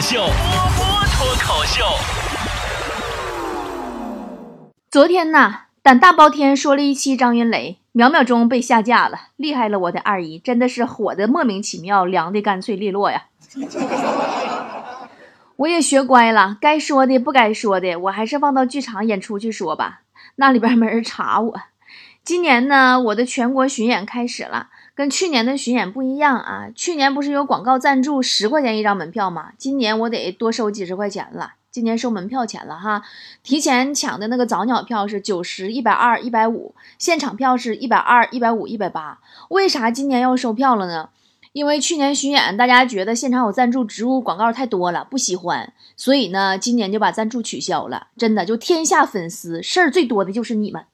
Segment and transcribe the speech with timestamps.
[0.00, 0.32] 口秀，波
[0.78, 1.84] 波脱口秀。
[4.90, 13.24] 昨天呐，胆大包天说了一期张云雷，秒秒钟被下架了，厉害了我的二姨，真的是火的莫名其妙，凉的干脆利落呀。
[15.56, 20.00] 我也学乖了，该说的不该说的，我还是放到剧场演出去说吧，
[20.36, 21.60] 那里边没人查我。
[22.24, 24.68] 今年呢，我的全国巡演开始了，
[25.00, 26.68] 跟去年的巡演不一样啊。
[26.76, 29.52] 去年不是有广告赞助十块钱一张门票吗？
[29.56, 31.54] 今年我得多收几十块钱了。
[31.70, 33.02] 今年收门票钱了哈，
[33.42, 39.20] 提前抢的那个早鸟票是九十一百二一百五，现场票是一百二一百五一百八。
[39.48, 41.08] 为啥今年要收票了呢？
[41.52, 48.08] 因为去年巡演大家觉得现场有赞助植入广告太多了，不喜欢，所以呢，今年就把赞助取消了。
[48.18, 50.84] 真的，就天下粉丝事儿最多的就是你们，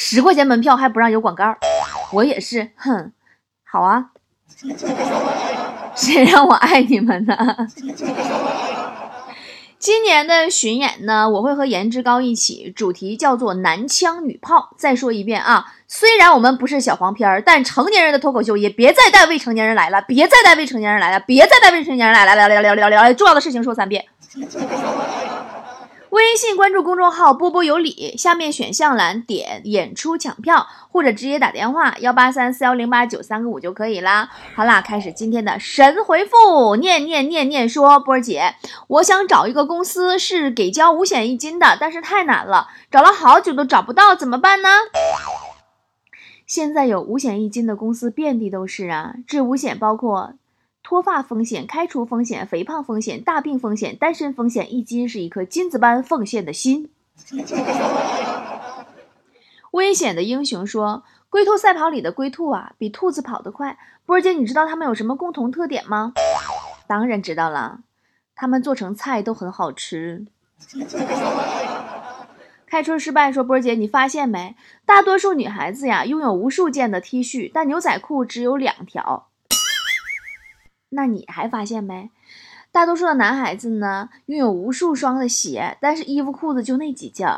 [0.00, 1.56] 十块钱门票还不让有广告，
[2.12, 3.10] 我也是，哼，
[3.64, 4.10] 好啊。
[5.96, 7.34] 谁让我爱你们呢？
[9.80, 14.70] 今年的巡演呢，我会和颜值高一起，主题叫做男枪女炮。
[14.78, 24.04] 再说一遍啊，虽然我们不是小黄片儿，但成年人的脱口秀也别再带未成年人来了，别再带未成年人来了，别再带未成年人来了，来来来来来来，重要的事情说三遍。
[26.10, 34.30] 微信关注公众号“波波有理”，下面选项栏点演出抢票，或者直接打电话幺八三四幺零八九三个五就可以啦。
[34.54, 38.54] 好啦，开始今天的神回复，念念念念说，波儿姐，
[38.86, 44.68] 我想找一个公司是给交五险一金的，但是太难了，找了好久都找不到，怎么办呢？
[46.46, 50.32] 现在有五险一金的公司遍地都是啊，这五险包括。
[50.88, 56.88] 脱发风险、开除风险、肥胖风险、大病风险、单身风险，一金是一颗金子般奉献的心。
[59.72, 63.76] 危险的英雄说：“龟兔赛跑里的龟兔啊，比兔子跑得快。”
[64.06, 66.14] 波儿姐，你知道它们有什么共同特点吗？
[66.86, 67.80] 当然知道了，
[68.34, 70.24] 它们做成菜都很好吃。
[72.66, 74.56] 开春失败说：“波儿姐，你发现没？
[74.86, 79.26] 大多数女孩子呀，拥有无数件的 T 恤，但牛仔裤只有两条。”
[80.90, 82.10] 那你还发现没？
[82.70, 87.28] 大多数的男孩子呢，拥有无数双的鞋，但是衣服裤子就那几件。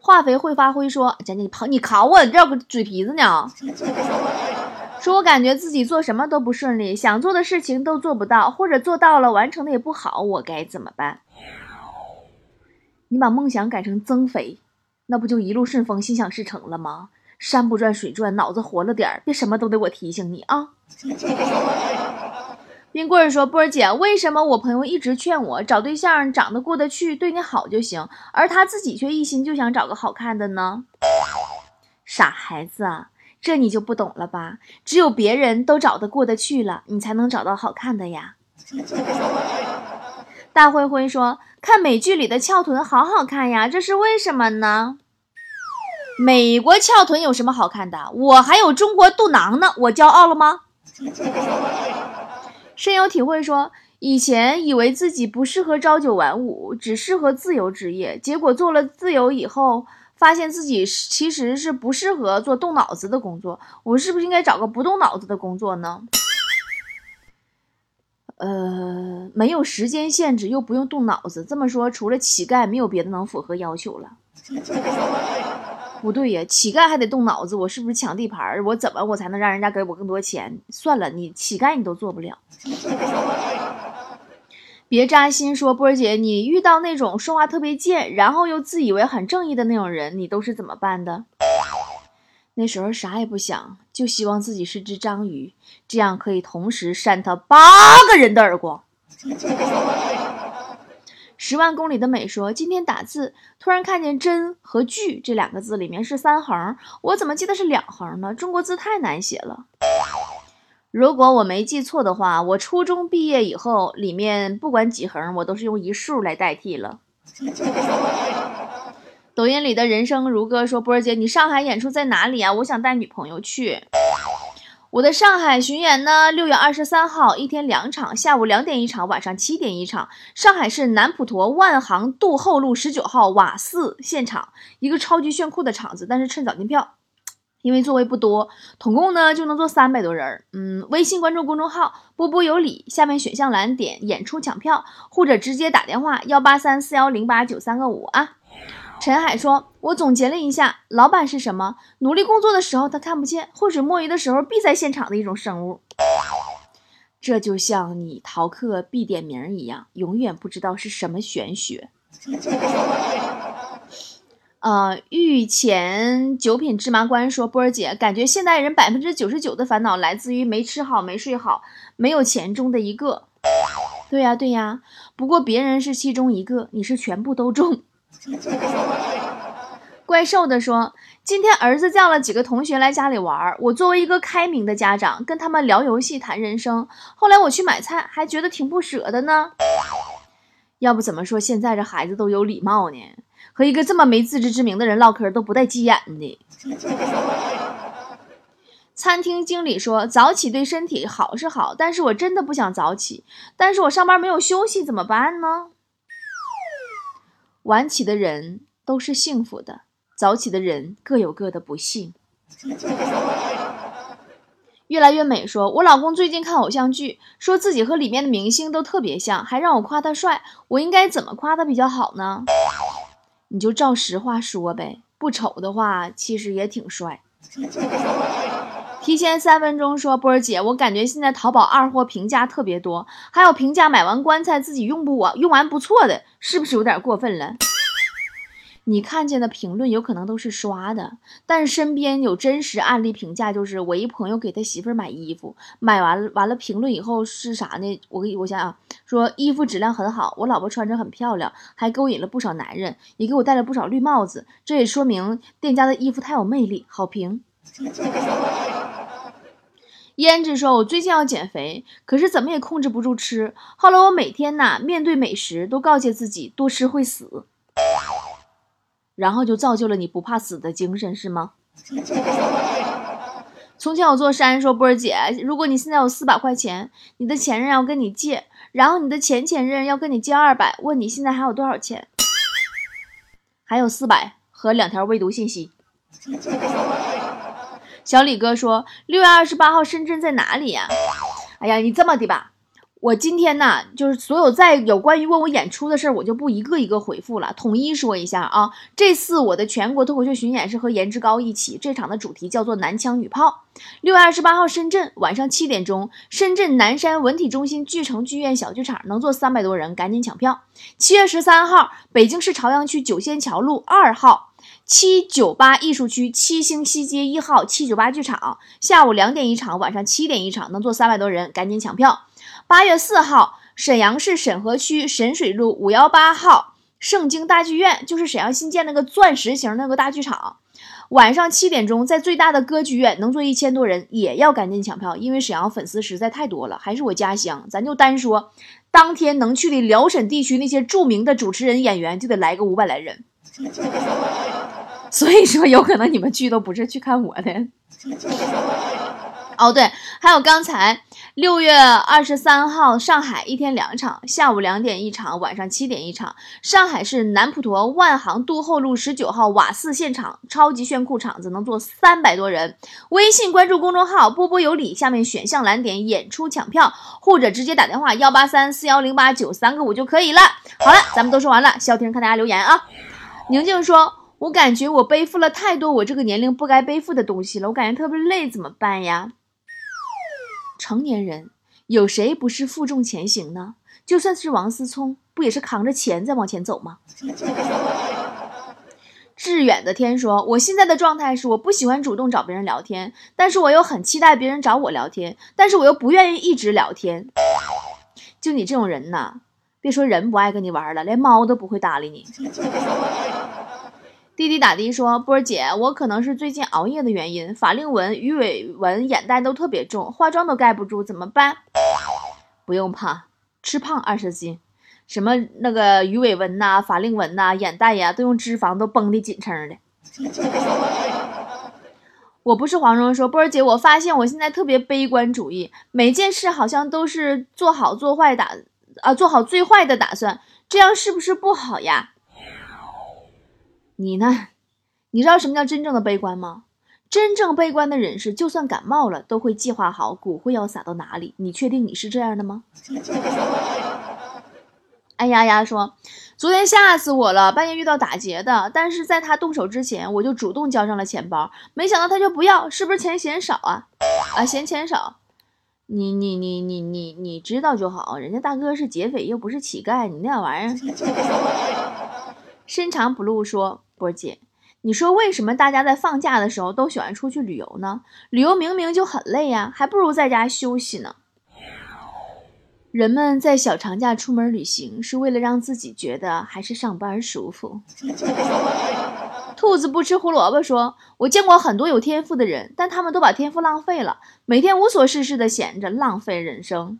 [0.00, 3.50] 化肥会发灰说：“姐姐，你跑，你考我，这个嘴皮子呢？”
[5.00, 11.20] 说我感觉自己做什么都不顺利，想做的事情都做不到，或者做到了，完成的也不好，我该怎么办？
[13.08, 14.58] 你把梦想改成增肥，
[15.06, 17.10] 那不就一路顺风，心想事成了吗？
[17.38, 20.68] 山不转水转，脑子活了点儿，别什么都得我提醒你啊！
[22.90, 30.84] 冰棍儿说：“波儿姐，为什么我朋友一直劝我找对象长得过得去，对你好就行，而他自己却一心就想找个好看的呢？”
[32.04, 33.10] 傻孩子啊，
[33.40, 34.58] 这你就不懂了吧？
[34.84, 38.34] 只有别人都找得过得去了，你才能找到好看的呀。
[40.52, 44.98] 大灰灰说：“看美剧里的翘臀好好看呀，这是为什么呢？”
[46.18, 48.10] 美国翘臀有什么好看的？
[48.12, 50.62] 我还有中国肚囊呢，我骄傲了吗？
[52.74, 53.70] 深有体会说，
[54.00, 59.86] 以前以为自己不适合朝九晚五，只适合自由职业，结果做了自由以后，
[60.16, 63.60] 发现自己其实是不适合做动脑子的工作。
[63.84, 66.02] 我是不是应该找个不动脑子的工作呢？
[68.38, 74.10] 呃，没有时间限制，又不用动脑子，这么说，除了乞丐，没有别的能符合要求了。
[76.00, 78.64] 不对呀，乞丐还得动脑子，我是不是抢地盘儿？
[78.64, 80.58] 我怎么我才能让人家给我更多钱？
[80.70, 82.38] 算了，你乞丐你都做不了。
[84.88, 91.24] 别扎心，说波儿姐，你遇到那种说话特别贱，然后又自以为很正义的那种人，你都是怎么办的？
[92.54, 95.52] 那时候啥也不想，就希望自己是只章鱼，
[95.86, 97.58] 这样可以同时扇他八
[98.10, 98.82] 个人的耳光。
[101.40, 108.34] 十万公里的美说：“今天打字，突然看见‘真’和‘句’这两个字里面是三横，我怎么记得是两横呢？
[108.34, 109.66] 中国字太难写了。
[110.90, 116.98] 如果我没记错的话，我初中毕业以后，里面不管几横，我都是用一竖来代替了。”
[119.36, 122.52] 抖音里的人生如歌说：“波儿姐，你上海演出在哪里啊？
[122.54, 123.84] 我想带女朋友去。”
[124.90, 130.08] 我的上海巡演呢，六月二十三号一天两场，下午两点一场，晚上七点一场。
[130.34, 134.48] 上海市南普陀万航渡后路十九号瓦寺现场，
[134.78, 136.94] 一个超级炫酷的场子，但是趁早订票，
[137.60, 138.48] 因为座位不多，
[138.78, 140.44] 统共呢就能坐三百多人。
[140.54, 148.36] 嗯，微信关注公众号“波波有理”，下面选项栏点演出抢票，或者直接打电话幺八三四幺零八九三个五啊。
[149.00, 151.76] 陈海说：“我总结了一下，老板是什么？
[152.00, 155.80] 努力工作的时候他看不见，浑水摸鱼的时候必在现场的一种生物。
[157.20, 161.90] 这就像你逃课必点名一样，永远不知道是什么玄学。
[164.60, 171.62] 呃，御前九品芝麻官说：“波儿姐，感觉现代人百分之九十九的烦恼来自于没吃好、没睡好、
[171.96, 173.24] 没有钱中的一个。”
[174.10, 174.82] 对呀，对呀。
[175.14, 177.82] 不过别人是其中一个，你是全部都中。
[180.06, 186.88] 怪兽的说：“今天儿子叫了几个同学来家里玩，我作为一个开明的家长，跟他们聊游戏、谈人生。
[187.14, 189.52] 后来我去买菜，还觉得挺不舍的呢。
[190.78, 192.96] 要不怎么说现在这孩子都有礼貌呢？”
[193.52, 196.38] 和一个这么没自知之明的人唠嗑都不带急眼的。
[198.94, 203.24] 餐厅经理说：“早起对身体好是好，但是我真的不想早起。
[203.56, 205.66] 但是我上班没有休息，怎么办呢？”
[207.68, 209.82] 晚起的人都是幸福的，
[210.16, 212.14] 早起的人各有各的不幸。
[214.86, 220.40] 越来越美说：“我老公最近看偶像剧，说自己和里面的明星都特别像，还让我夸他帅。
[220.68, 222.44] 我应该怎么夸他比较好呢？”
[223.48, 227.20] 你就照实话说呗，不丑的话其实也挺帅。
[229.08, 237.54] 提前三分钟说，波儿姐，我感觉现在淘宝二货评价特别多，还有评价买完棺材自己用不完用完不错的，是不是有点过分了？
[238.84, 241.12] 你看见的评论有可能都是刷的，
[241.46, 248.00] 但是身边有真实案例评价，就是我一朋友给他媳妇买衣服，买完了完了评论以后是啥呢？
[248.10, 248.76] 我给我想想，
[249.06, 256.84] 说衣服质量很好，我老婆穿着很漂亮，还勾引了不少男人，也给我戴了不少绿帽子，这也说明店家的衣服太有魅力。
[256.90, 257.42] 好评。
[260.18, 267.44] 胭脂说：“我最近要减肥，可是怎么也控制不住吃，后来我每天呐面对美食都告诫自己多吃会死。”
[269.14, 271.52] 然后就造就了你不怕死的精神，是吗？
[273.78, 278.42] 从前有座山，说波儿姐，如果你现在有四百块钱，你的前任要跟你借，
[278.72, 282.08] 然后你的前前任要跟你借二百，问你现在还有多少钱？
[283.64, 285.70] 还有四百和两条未读信息。
[288.08, 290.88] 小李哥说，六月二十八号深圳在哪里呀？
[291.58, 292.52] 哎呀，你这么的吧。
[293.00, 298.70] 我今天呢，就是所有在有关于问我演出的事儿，我就不一个一个回复了，统一说一下啊。
[298.96, 303.64] 这次我的全国脱口秀巡演是和颜值高一起，这场的主题叫做男枪女炮。
[304.00, 310.62] 六月二十八号深圳晚上七点钟，深圳南山文体中心巨城剧院小剧场能坐三百多人，赶紧抢票。
[310.96, 314.47] 七月十三号，北京市朝阳区九仙桥路二号
[314.88, 322.22] 七九八艺术区七星西街一号七九八剧场，下午两点一场，晚上七点一场，能坐三百多人，赶紧抢票。
[322.66, 330.56] 八月四号，沈阳市沈河区沈水路五幺八号盛京大剧院，就是沈阳新建那个钻石型那个大剧场，
[331.10, 337.66] 晚上七点钟，在最大的歌剧院能坐一千多人，也要赶紧抢票，因为沈阳粉丝实在太多了，还是我家乡。
[337.68, 338.52] 咱就单说，
[338.90, 343.24] 当天能去的辽沈地区那些著名的主持人、演员，就得来个五百来人。
[345.12, 347.66] 所以说，有可能你们去都不是去看我的。
[349.56, 349.90] 哦，对，
[350.20, 351.00] 还有刚才。
[351.34, 356.34] 六月二十三号，上海一天两场，下午两点一场，晚上七点一场。
[356.62, 362.76] 上海市南普陀万航渡后路十九号瓦寺现场，超级炫酷场子，能坐三百多人。
[363.10, 370.40] 微信关注公众号“波波有理”，下面选项栏点演出抢票，或者直接打电话幺八三四幺零八九三个五就可以了。
[370.80, 372.84] 好了，咱们都说完了，消停看大家留言啊。
[373.50, 379.32] 宁静说：“我感觉我背负了太多我这个年龄不该背负的东西了，我感觉特别累，怎么办呀？”
[380.78, 381.50] 成年人
[381.88, 383.74] 有谁不是负重前行呢？
[384.06, 386.98] 就算是王思聪，不也是扛着钱在往前走吗？
[389.34, 397.28] 致远的天说：“我现在的状态是，我不喜欢主动找别人聊天，但是我又很期待别人找我聊天，但是我又不愿意一直聊天。
[398.40, 399.40] 就你这种人呐，
[399.80, 402.26] 别说人不爱跟你玩了，连猫都不会搭理你。”
[404.38, 411.56] 滴滴打的说：“波儿姐，我可能是最近熬夜的原因，法令纹、鱼尾纹、眼袋都特别重，化妆都盖不住，怎么办？
[412.64, 413.24] 不用怕，
[413.64, 414.60] 吃胖二十斤，
[415.08, 419.76] 什么那个鱼尾纹呐、法令纹呐、眼袋呀，都用脂肪都绷得紧撑的。
[422.44, 428.52] 我不是黄蓉说，波儿姐，我发现我现在特别悲观主义，每件事好像都是做好做坏打
[429.02, 432.10] 啊，做好最坏的打算，这样是不是不好呀？”
[434.00, 434.46] 你呢？
[435.10, 436.62] 你知道什么叫真正的悲观吗？
[437.10, 441.34] 真正悲观的人是，就算感冒了，都会计划好骨灰要撒到哪里。
[441.38, 442.62] 你确定你是这样的吗？
[445.16, 445.94] 哎呀呀，说
[446.36, 453.88] 昨天吓死我了，半夜遇到打劫的，但是在他动手之前，我就主动交上了钱包，没想到他就不要，是不是钱嫌少啊？
[454.36, 455.16] 啊，嫌钱少，
[455.86, 460.76] 你你你你你你知道就好，人家大哥是劫匪，又不是乞丐，你那玩意儿。
[462.68, 464.38] 深长不露说：“波姐，
[464.82, 468.02] 你说为什么大家在放假的时候都喜欢出去旅游呢？
[468.30, 471.16] 旅游明明就很累呀，还不如在家休息呢。
[472.90, 477.82] 人们在小长假出门旅行，是为了让自己觉得还是上班舒服。
[479.56, 486.98] ”兔子不吃胡萝卜说：“我见过很多有天赋的人，但他们都把天赋浪费了，每天无所事事的闲着，浪费人生。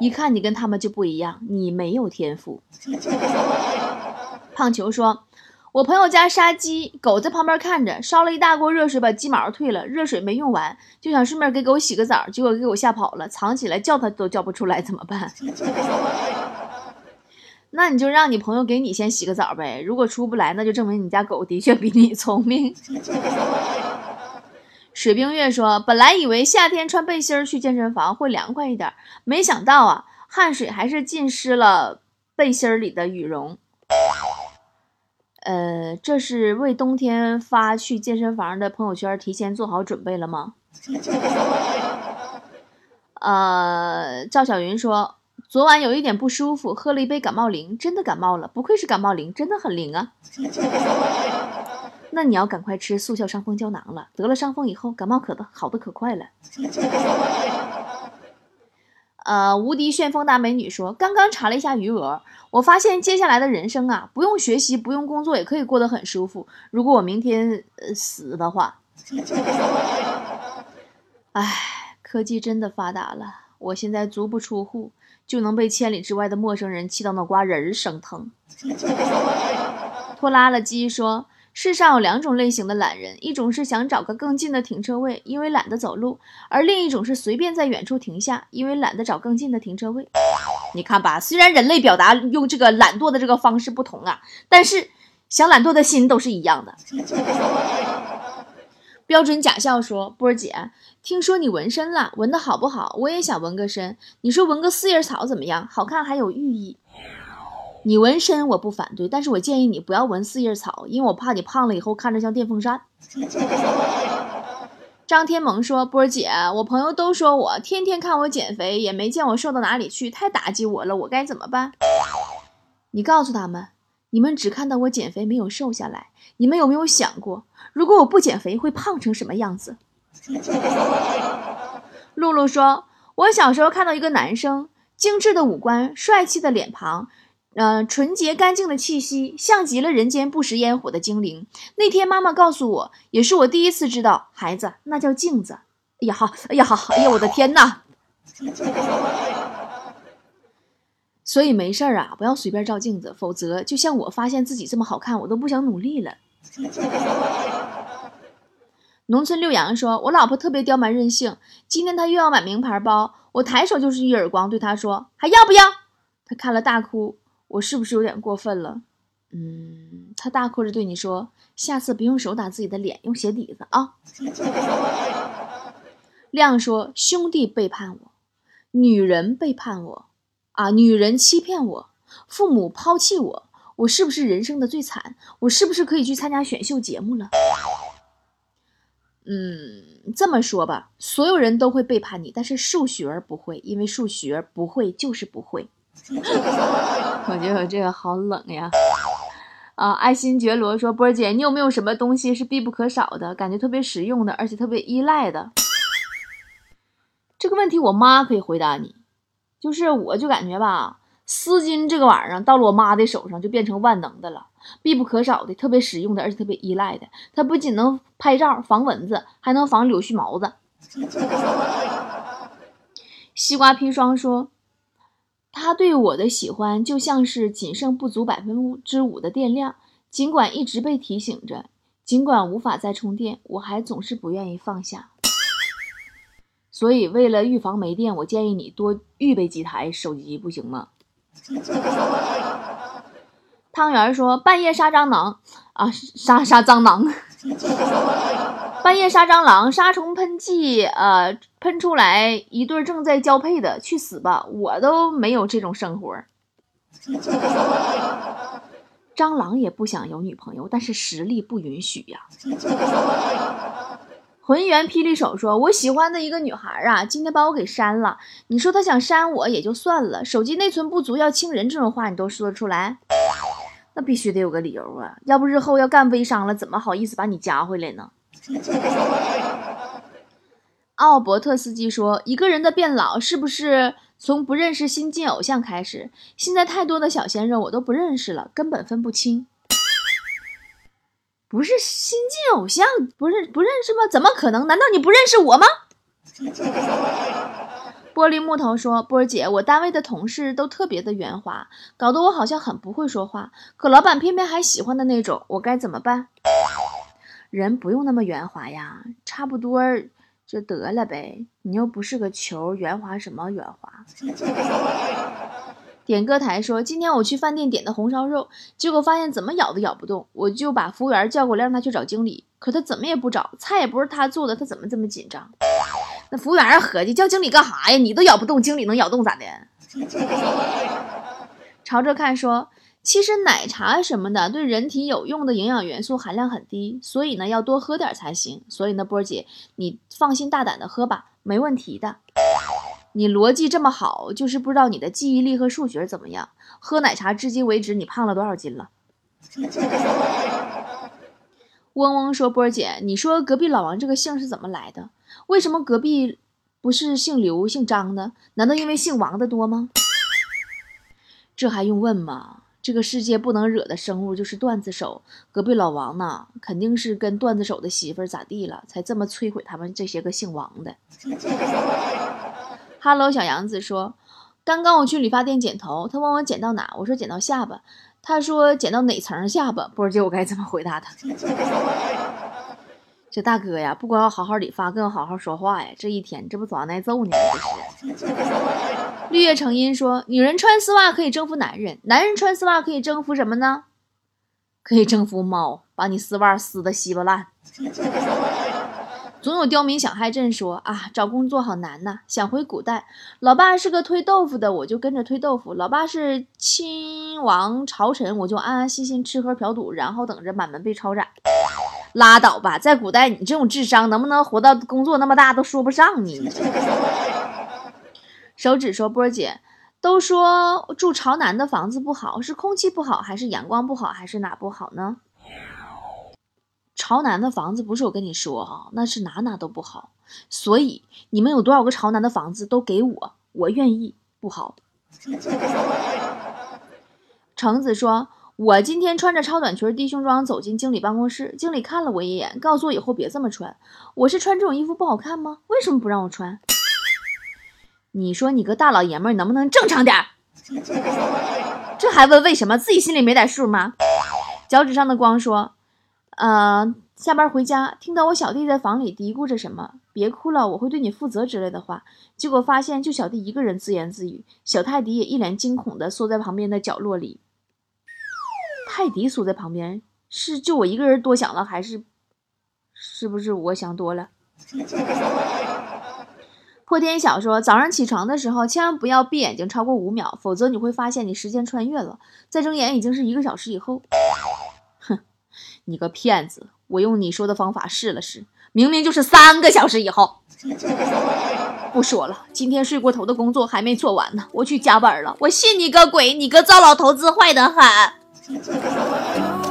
[0.00, 2.62] 一看你跟他们就不一样，你没有天赋。”
[4.54, 5.24] 胖球说
[5.72, 15.30] ：“我朋友家杀鸡，狗在旁边看着，烧了一大锅热水把鸡毛退了，热水没用完，就想顺便给狗洗个澡，结果给狗吓跑了，藏起来叫它都叫不出来，怎么办？”
[17.70, 19.82] 那你就让你朋友给你先洗个澡呗。
[19.82, 22.74] 如果出不来，那就证明你家狗的确比你聪明。
[24.94, 32.00] 水冰月说：“本来以为夏天穿背心去健身房会凉快一点，没想到啊，汗水还是浸湿了
[32.34, 33.58] 背心里的羽绒。
[35.48, 40.52] 呃，这是为冬天发去健身房的朋友圈提前做好准备了吗？”
[43.20, 45.14] 呃，赵小云说。
[45.48, 48.46] 昨晚有一点不舒服，喝了一杯感冒灵，真的感冒了。
[48.48, 50.12] 不愧是感冒灵，真的很灵啊。
[52.12, 56.26] 那你要赶快吃速效伤风胶囊了，得了伤风以后，感冒可的好的可快了。
[59.28, 66.46] 呃，无敌旋风大美女说，刚刚查了一下余额，我发现接下来的人生啊，不用学习，不用工作，也可以过得很舒服。
[66.70, 68.78] 如果我明天呃死的话，
[71.32, 71.44] 唉，
[72.00, 74.90] 科技真的发达了，我现在足不出户。
[75.26, 78.30] 就能被千里之外的陌生人气到脑瓜仁儿生疼。
[80.16, 90.08] 拖拉了鸡说：“世上有两种类型的懒人，一种是想找个更近的停车位，因为懒得走路；而另一种是随便在远处停下，因为懒得找更近的停车位。
[90.74, 94.90] 你看吧，虽然人类表达用这个懒惰的这个方式不同啊，但是
[95.28, 96.74] 想懒惰的心都是一样的。”
[99.06, 100.70] 标准假笑说：“波儿姐，
[101.02, 102.94] 听说你纹身了，纹的好不好？
[103.00, 103.96] 我也想纹个身。
[104.20, 105.66] 你说纹个四叶草怎么样？
[105.70, 106.76] 好看还有寓意。
[107.88, 112.82] 你纹身我不反对，但是我建议你不要纹四叶草，因为我怕你胖了以后看着像电风扇。
[115.08, 121.72] ”张天萌说：“波儿姐，我朋友都说我天天看我减肥，也没见我瘦到哪里去，太打击我了，我该怎么办？
[122.90, 123.68] 你告诉他们，
[124.10, 129.78] 你们只看到我减肥没有瘦下来，你们有没有想过？”如果我不减肥，会胖成什么样子？
[132.14, 132.84] 露露说
[133.16, 137.08] ：“我小时候看到一个男生，精致的五官，帅气的脸庞，
[137.54, 141.46] 嗯，纯洁干净的气息，像极了人间不食烟火的精灵。
[141.76, 145.60] 那天妈妈告诉我，也是我第一次知道，孩子，那叫镜子。
[146.00, 147.82] 哎呀哈，哎呀哈，哎呀我的天呐！
[151.24, 156.14] 所以没事儿啊，不要随便照镜子，否则就像我发现自己这么好看，我都不想努力了。
[159.10, 161.36] ”农村六阳说：“我老婆特别刁蛮任性，
[161.66, 165.64] 今天她又要买名牌包，我抬手就是一耳光，对她说还要不要？
[166.26, 167.16] 她看了大哭，
[167.48, 168.82] 我是不是有点过分了？
[169.30, 173.96] 嗯，他大哭着对你说，下次别用手打自己的脸，用鞋底子啊。
[176.30, 178.12] 亮说：兄弟背叛我，
[178.70, 180.06] 女人背叛我，
[180.52, 181.88] 啊，女人欺骗我，
[182.26, 183.44] 父母抛弃我。”
[183.78, 185.14] 我是不是人生的最惨？
[185.38, 187.30] 我是不是可以去参加选秀节目了？
[189.24, 195.68] 嗯，这么说吧，所有人都会背叛你，但是数学不会，因为数学不会就是不会。
[197.30, 198.70] 我觉得我这个好冷呀！
[199.74, 205.50] 啊，爱新觉罗说：“波儿姐，你有没有什么东西是必不可少的，感觉特别实用的，而且特别依赖的？”
[207.38, 208.96] 这个问题我妈可以回答你，
[209.60, 210.98] 就是我就感觉吧。
[211.26, 214.46] 丝巾这个玩意儿到了我妈的手上就变成万能的了，
[214.82, 217.06] 必不可少的，特别实用的，而且特别依赖的。
[217.34, 220.54] 它不仅能拍照防蚊子，还能防柳絮毛子。
[223.34, 224.48] 西瓜砒霜说
[225.52, 229.74] ：“他对我的喜欢就像是仅剩不足百分之五的电量，
[230.10, 231.66] 尽管一直被提醒着，
[232.04, 235.10] 尽管无法再充电，我还总是不愿意放下。
[236.70, 240.88] 所以为了预防没电，我建议你多预备几台手机，不行吗？”
[243.72, 245.40] 汤圆说：“半夜杀蟑螂
[245.72, 247.04] 啊，杀杀蟑螂！
[248.82, 254.46] 半夜杀蟑螂，杀虫喷剂，呃，喷出来一对正在交配的，去死吧！
[254.46, 256.16] 我都没有这种生活。
[259.14, 262.20] 蟑螂也不想有女朋友，但是实力不允许呀。”
[264.40, 268.16] 浑圆霹雳手说：“我喜欢的一个女孩啊，今天把我给删了。
[268.46, 272.96] 你说她想删我也就算了，手机内存不足要清人这种话你都说得出来？
[273.92, 278.10] 那必须得有个理由啊，要不日后要干微商了，怎么好意思把你加回来呢？”
[280.96, 286.10] 奥伯特斯基说：“一个人的变老是不是从不认识新晋偶像开始？
[286.36, 289.46] 现在太多的小鲜肉我都不认识了，根本分不清。”
[291.48, 294.00] 不是新晋偶像，不认不认识吗？
[294.10, 294.66] 怎么可能？
[294.66, 295.66] 难道你不认识我吗？
[298.12, 306.26] 玻璃木头说：“波儿姐，我单位的同事都特别的圆滑，搞得我好像很不会说话，可老板偏偏还喜欢的那种，我该怎么办？”
[307.50, 309.82] 人不用那么圆滑呀，差不多
[310.46, 311.46] 就得了呗。
[311.62, 313.92] 你又不是个球，圆滑什么圆滑？
[316.04, 325.50] 点歌台说：“今天我去饭店点的红烧肉，结果发现怎么咬都咬不动，我就把服务员叫过来让他去找经理，可他怎么也不找，菜也不是他做的，他怎么这么紧张？
[326.30, 327.98] 那服务员合计叫经理干啥呀？
[327.98, 329.44] 你都咬不动，经理能咬动咋的？”
[331.84, 332.70] 朝着看说
[333.08, 338.62] ：“其实奶茶什么的对人体有用的营养元素含量很低，所以呢要多喝点才行。
[338.68, 339.46] 所以呢，波儿姐
[339.76, 342.16] 你放心大胆的喝吧，没问题的。”
[343.16, 346.50] 你逻辑这么好，就是不知道你的记忆力和数学怎么样。
[346.80, 348.90] 喝奶茶至今为止，你胖了多少斤了？
[351.94, 355.08] 嗡嗡说：“波儿姐，你说隔壁老王这个姓是怎么来的？
[355.46, 356.38] 为什么隔壁
[356.82, 358.32] 不是姓刘、姓张的？
[358.56, 359.88] 难道因为姓王的多吗？
[361.56, 362.64] 这还用问吗？
[362.88, 365.20] 这个世界不能惹的生物就是段子手。
[365.52, 370.96] 隔壁老王呢，肯定是跟段子手的媳妇儿咋地了，才这么摧毁他们这些个姓王的。”
[372.98, 374.14] 哈喽小杨子说，
[374.64, 377.82] 刚刚我去理发店剪头，他问我剪到哪，我说剪到下巴，
[378.22, 381.14] 他说剪到哪层下巴，不知道我该怎么回答他。
[383.30, 385.90] 这大哥呀，不光要好好理发，更要好好说话呀。
[385.98, 387.30] 这一天，这不早挨揍呢？
[388.16, 388.34] 这是。
[389.30, 393.84] 绿叶成荫说，女人穿丝袜可以征服男人，男人穿丝袜可以征服什么呢？
[394.82, 397.48] 可以征服猫，把你丝袜撕的稀巴烂。
[399.40, 402.20] 总有刁民想害朕说啊，找工作好难呐！
[402.26, 403.04] 想回古代，
[403.38, 411.28] 老爸是个推豆腐的，我就跟着推豆腐；老爸是亲王朝臣，我就安安心心吃喝嫖赌，然后等着满门被抄斩。
[412.12, 416.50] 拉倒吧，在古代你这种智商能不能活到工作那么大都说不上你。
[418.56, 419.60] 手指说波儿姐，
[420.00, 425.16] 都说住朝南的房子不好，是空气不好，还是阳光不好，还是哪不好呢？
[426.94, 430.10] 朝南的房子不是我跟你说哈，那是哪哪都不好。
[430.50, 434.14] 所以你们有多少个朝南的房子都给我，我愿意。
[434.40, 434.76] 不好。
[437.56, 443.76] 橙子说：“我今天穿着超短裙、低胸装走进经理办公室，经理看了我一眼，告诉我以后别这么穿。
[444.16, 445.58] 我是穿这种衣服不好看吗？
[445.68, 446.58] 为什么不让我穿？
[448.10, 450.26] 你说你个大老爷们儿能不能正常点儿？
[452.00, 452.76] 这还问为什么？
[452.76, 453.94] 自己心里没点数吗？”
[454.66, 455.74] 脚趾上的光说。
[456.36, 462.02] 呃，下班回家，听到我小弟在房里嘀咕着什么“别哭了，我会对你负责”之类的话，
[462.36, 467.38] 结果发现就小弟一个人自言自语，小泰迪也一脸惊恐的缩在旁边的角落里。
[468.88, 472.02] 泰迪缩在旁边，是就我一个人多想了，还是
[472.94, 474.30] 是不是我想多了？
[476.84, 484.02] 破天小说，早上起床的时候千万不要闭眼睛超过五秒，否则你会发现你时间穿越了，再睁眼已经是一个小时以后。
[484.98, 485.18] 哼
[485.84, 486.68] 你个骗子！
[486.86, 490.38] 我用你说的方法试了试，明明就是三个小时以后。
[491.92, 495.36] 不说了，今天睡过头的工作还没做完呢，我去加班了。
[495.40, 496.32] 我信你个鬼！
[496.32, 497.84] 你个糟老头子坏得很。
[498.48, 499.62] 哈哈哈！
[499.62, 499.67] 哈。